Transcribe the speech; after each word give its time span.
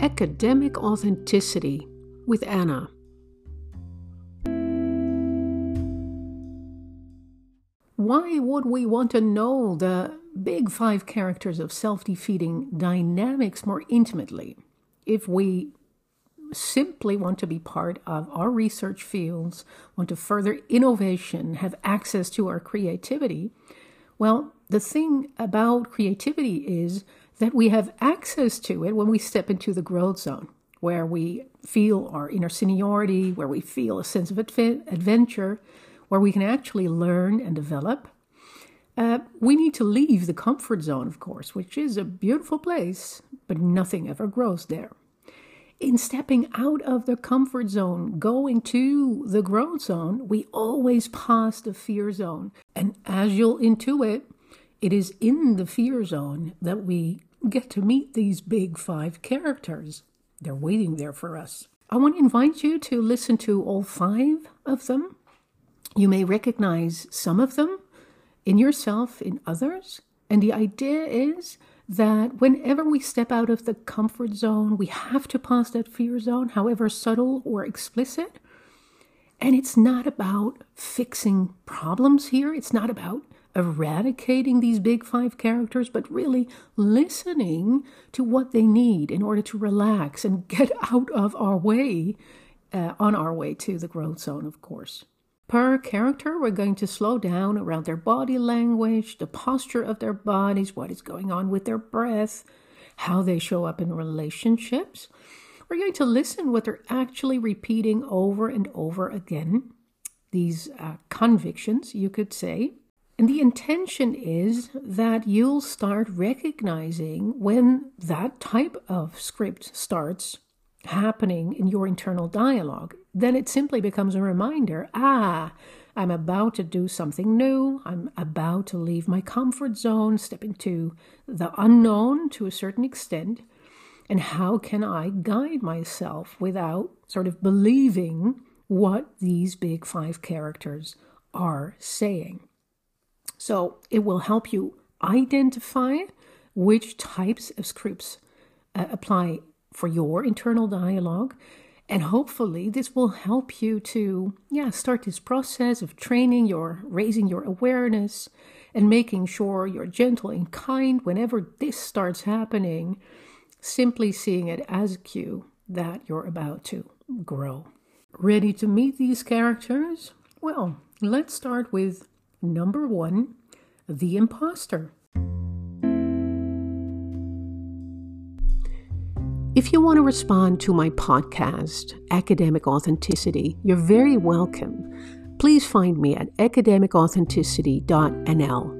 Academic 0.00 0.78
Authenticity 0.78 1.86
with 2.26 2.42
Anna. 2.46 2.88
Why 7.96 8.38
would 8.38 8.64
we 8.64 8.86
want 8.86 9.10
to 9.10 9.20
know 9.20 9.74
the 9.74 10.18
big 10.42 10.70
five 10.70 11.04
characters 11.04 11.60
of 11.60 11.70
self 11.70 12.02
defeating 12.02 12.70
dynamics 12.78 13.66
more 13.66 13.82
intimately 13.90 14.56
if 15.04 15.28
we 15.28 15.72
simply 16.50 17.14
want 17.14 17.38
to 17.40 17.46
be 17.46 17.58
part 17.58 17.98
of 18.06 18.26
our 18.32 18.50
research 18.50 19.02
fields, 19.02 19.66
want 19.96 20.08
to 20.08 20.16
further 20.16 20.60
innovation, 20.70 21.56
have 21.56 21.74
access 21.84 22.30
to 22.30 22.48
our 22.48 22.58
creativity? 22.58 23.50
Well, 24.18 24.54
the 24.70 24.80
thing 24.80 25.32
about 25.38 25.90
creativity 25.90 26.56
is 26.58 27.04
that 27.40 27.54
we 27.54 27.68
have 27.68 27.92
access 28.00 28.58
to 28.60 28.84
it 28.84 28.92
when 28.92 29.08
we 29.08 29.18
step 29.18 29.50
into 29.50 29.72
the 29.72 29.82
growth 29.82 30.18
zone, 30.18 30.48
where 30.80 31.04
we 31.04 31.44
feel 31.66 32.08
our 32.12 32.30
inner 32.30 32.48
seniority, 32.48 33.32
where 33.32 33.48
we 33.48 33.60
feel 33.60 33.98
a 33.98 34.04
sense 34.04 34.30
of 34.30 34.38
adventure, 34.38 35.60
where 36.08 36.20
we 36.20 36.32
can 36.32 36.42
actually 36.42 36.88
learn 36.88 37.40
and 37.40 37.54
develop. 37.54 38.08
Uh, 38.96 39.18
we 39.40 39.56
need 39.56 39.74
to 39.74 39.84
leave 39.84 40.26
the 40.26 40.34
comfort 40.34 40.82
zone, 40.82 41.06
of 41.06 41.20
course, 41.20 41.54
which 41.54 41.76
is 41.76 41.96
a 41.96 42.04
beautiful 42.04 42.58
place, 42.58 43.22
but 43.46 43.58
nothing 43.58 44.08
ever 44.08 44.26
grows 44.26 44.66
there 44.66 44.90
in 45.80 45.96
stepping 45.96 46.46
out 46.54 46.82
of 46.82 47.06
the 47.06 47.16
comfort 47.16 47.70
zone, 47.70 48.18
going 48.18 48.60
to 48.60 49.24
the 49.26 49.42
growth 49.42 49.80
zone, 49.80 50.28
we 50.28 50.44
always 50.52 51.08
pass 51.08 51.60
the 51.62 51.72
fear 51.72 52.12
zone. 52.12 52.52
And 52.76 52.94
as 53.06 53.32
you'll 53.32 53.58
intuit, 53.58 54.22
it 54.82 54.92
is 54.92 55.14
in 55.20 55.56
the 55.56 55.66
fear 55.66 56.04
zone 56.04 56.52
that 56.60 56.84
we 56.84 57.22
get 57.48 57.70
to 57.70 57.82
meet 57.82 58.14
these 58.14 58.40
big 58.40 58.78
five 58.78 59.22
characters. 59.22 60.02
They're 60.40 60.54
waiting 60.54 60.96
there 60.96 61.12
for 61.12 61.36
us. 61.36 61.68
I 61.88 61.96
want 61.96 62.16
to 62.16 62.20
invite 62.20 62.62
you 62.62 62.78
to 62.78 63.02
listen 63.02 63.36
to 63.38 63.62
all 63.62 63.82
five 63.82 64.46
of 64.64 64.86
them. 64.86 65.16
You 65.96 66.08
may 66.08 66.24
recognize 66.24 67.06
some 67.10 67.40
of 67.40 67.56
them 67.56 67.78
in 68.44 68.58
yourself, 68.58 69.20
in 69.20 69.40
others. 69.46 70.00
And 70.28 70.40
the 70.40 70.52
idea 70.52 71.04
is 71.04 71.58
that 71.88 72.40
whenever 72.40 72.84
we 72.84 73.00
step 73.00 73.32
out 73.32 73.50
of 73.50 73.64
the 73.64 73.74
comfort 73.74 74.34
zone, 74.34 74.76
we 74.76 74.86
have 74.86 75.26
to 75.28 75.38
pass 75.38 75.70
that 75.70 75.88
fear 75.88 76.20
zone, 76.20 76.50
however 76.50 76.88
subtle 76.88 77.42
or 77.44 77.64
explicit. 77.64 78.38
And 79.40 79.56
it's 79.56 79.76
not 79.76 80.06
about 80.06 80.62
fixing 80.74 81.54
problems 81.66 82.28
here. 82.28 82.54
It's 82.54 82.72
not 82.72 82.90
about 82.90 83.22
eradicating 83.54 84.60
these 84.60 84.78
big 84.78 85.04
five 85.04 85.38
characters, 85.38 85.88
but 85.88 86.10
really 86.10 86.48
listening 86.76 87.84
to 88.12 88.22
what 88.22 88.52
they 88.52 88.66
need 88.66 89.10
in 89.10 89.22
order 89.22 89.42
to 89.42 89.58
relax 89.58 90.24
and 90.24 90.46
get 90.48 90.70
out 90.92 91.10
of 91.10 91.34
our 91.36 91.56
way, 91.56 92.16
uh, 92.72 92.94
on 92.98 93.14
our 93.14 93.34
way 93.34 93.54
to 93.54 93.78
the 93.78 93.88
growth 93.88 94.20
zone, 94.20 94.46
of 94.46 94.60
course. 94.60 95.04
Per 95.48 95.78
character, 95.78 96.38
we're 96.38 96.50
going 96.50 96.76
to 96.76 96.86
slow 96.86 97.18
down 97.18 97.58
around 97.58 97.84
their 97.84 97.96
body 97.96 98.38
language, 98.38 99.18
the 99.18 99.26
posture 99.26 99.82
of 99.82 99.98
their 99.98 100.12
bodies, 100.12 100.76
what 100.76 100.92
is 100.92 101.02
going 101.02 101.32
on 101.32 101.50
with 101.50 101.64
their 101.64 101.78
breath, 101.78 102.44
how 102.96 103.20
they 103.22 103.40
show 103.40 103.64
up 103.64 103.80
in 103.80 103.92
relationships. 103.92 105.08
We're 105.68 105.78
going 105.78 105.92
to 105.94 106.04
listen 106.04 106.52
what 106.52 106.64
they're 106.64 106.84
actually 106.88 107.38
repeating 107.38 108.04
over 108.04 108.48
and 108.48 108.68
over 108.74 109.08
again, 109.08 109.72
these 110.30 110.68
uh, 110.78 110.98
convictions, 111.08 111.96
you 111.96 112.10
could 112.10 112.32
say. 112.32 112.74
And 113.20 113.28
the 113.28 113.42
intention 113.42 114.14
is 114.14 114.70
that 114.74 115.28
you'll 115.28 115.60
start 115.60 116.08
recognizing 116.08 117.38
when 117.38 117.92
that 117.98 118.40
type 118.40 118.82
of 118.88 119.20
script 119.20 119.76
starts 119.76 120.38
happening 120.86 121.52
in 121.52 121.66
your 121.66 121.86
internal 121.86 122.28
dialogue, 122.28 122.94
then 123.12 123.36
it 123.36 123.46
simply 123.46 123.82
becomes 123.82 124.14
a 124.14 124.22
reminder 124.22 124.88
ah, 124.94 125.52
I'm 125.94 126.10
about 126.10 126.54
to 126.54 126.62
do 126.62 126.88
something 126.88 127.36
new. 127.36 127.82
I'm 127.84 128.10
about 128.16 128.66
to 128.68 128.78
leave 128.78 129.06
my 129.06 129.20
comfort 129.20 129.76
zone, 129.76 130.16
step 130.16 130.42
into 130.42 130.96
the 131.28 131.52
unknown 131.60 132.30
to 132.30 132.46
a 132.46 132.50
certain 132.50 132.84
extent. 132.84 133.42
And 134.08 134.20
how 134.20 134.56
can 134.56 134.82
I 134.82 135.10
guide 135.10 135.62
myself 135.62 136.40
without 136.40 136.92
sort 137.06 137.28
of 137.28 137.42
believing 137.42 138.40
what 138.68 139.10
these 139.20 139.56
big 139.56 139.84
five 139.84 140.22
characters 140.22 140.96
are 141.34 141.76
saying? 141.78 142.46
So 143.40 143.78
it 143.90 144.00
will 144.00 144.18
help 144.18 144.52
you 144.52 144.76
identify 145.02 145.96
which 146.54 146.98
types 146.98 147.50
of 147.56 147.64
scripts 147.64 148.18
uh, 148.74 148.84
apply 148.92 149.38
for 149.72 149.88
your 149.88 150.22
internal 150.22 150.66
dialogue. 150.66 151.34
And 151.88 152.02
hopefully, 152.02 152.68
this 152.68 152.94
will 152.94 153.08
help 153.08 153.62
you 153.62 153.80
to, 153.80 154.34
yeah, 154.50 154.68
start 154.68 155.04
this 155.04 155.18
process 155.18 155.80
of 155.80 155.96
training 155.96 156.48
your, 156.48 156.80
raising 156.84 157.28
your 157.28 157.42
awareness 157.42 158.28
and 158.74 158.90
making 158.90 159.24
sure 159.24 159.66
you're 159.66 159.86
gentle 159.86 160.28
and 160.28 160.50
kind 160.50 161.00
whenever 161.06 161.48
this 161.60 161.78
starts 161.78 162.22
happening, 162.22 163.00
simply 163.58 164.12
seeing 164.12 164.48
it 164.48 164.62
as 164.68 164.96
a 164.96 164.98
cue 164.98 165.46
that 165.66 166.02
you're 166.06 166.26
about 166.26 166.62
to 166.64 166.90
grow. 167.24 167.68
Ready 168.18 168.52
to 168.52 168.66
meet 168.66 168.98
these 168.98 169.22
characters? 169.22 170.12
Well, 170.42 170.82
let's 171.00 171.32
start 171.32 171.72
with 171.72 172.06
number 172.42 172.86
one 172.86 173.34
the 173.88 174.16
imposter. 174.16 174.92
If 179.56 179.72
you 179.72 179.80
want 179.80 179.96
to 179.96 180.02
respond 180.02 180.60
to 180.60 180.72
my 180.72 180.90
podcast, 180.90 181.94
Academic 182.12 182.68
Authenticity, 182.68 183.56
you're 183.64 183.76
very 183.76 184.16
welcome. 184.16 185.36
Please 185.40 185.66
find 185.66 185.98
me 185.98 186.14
at 186.14 186.32
academicauthenticity.nl. 186.36 188.79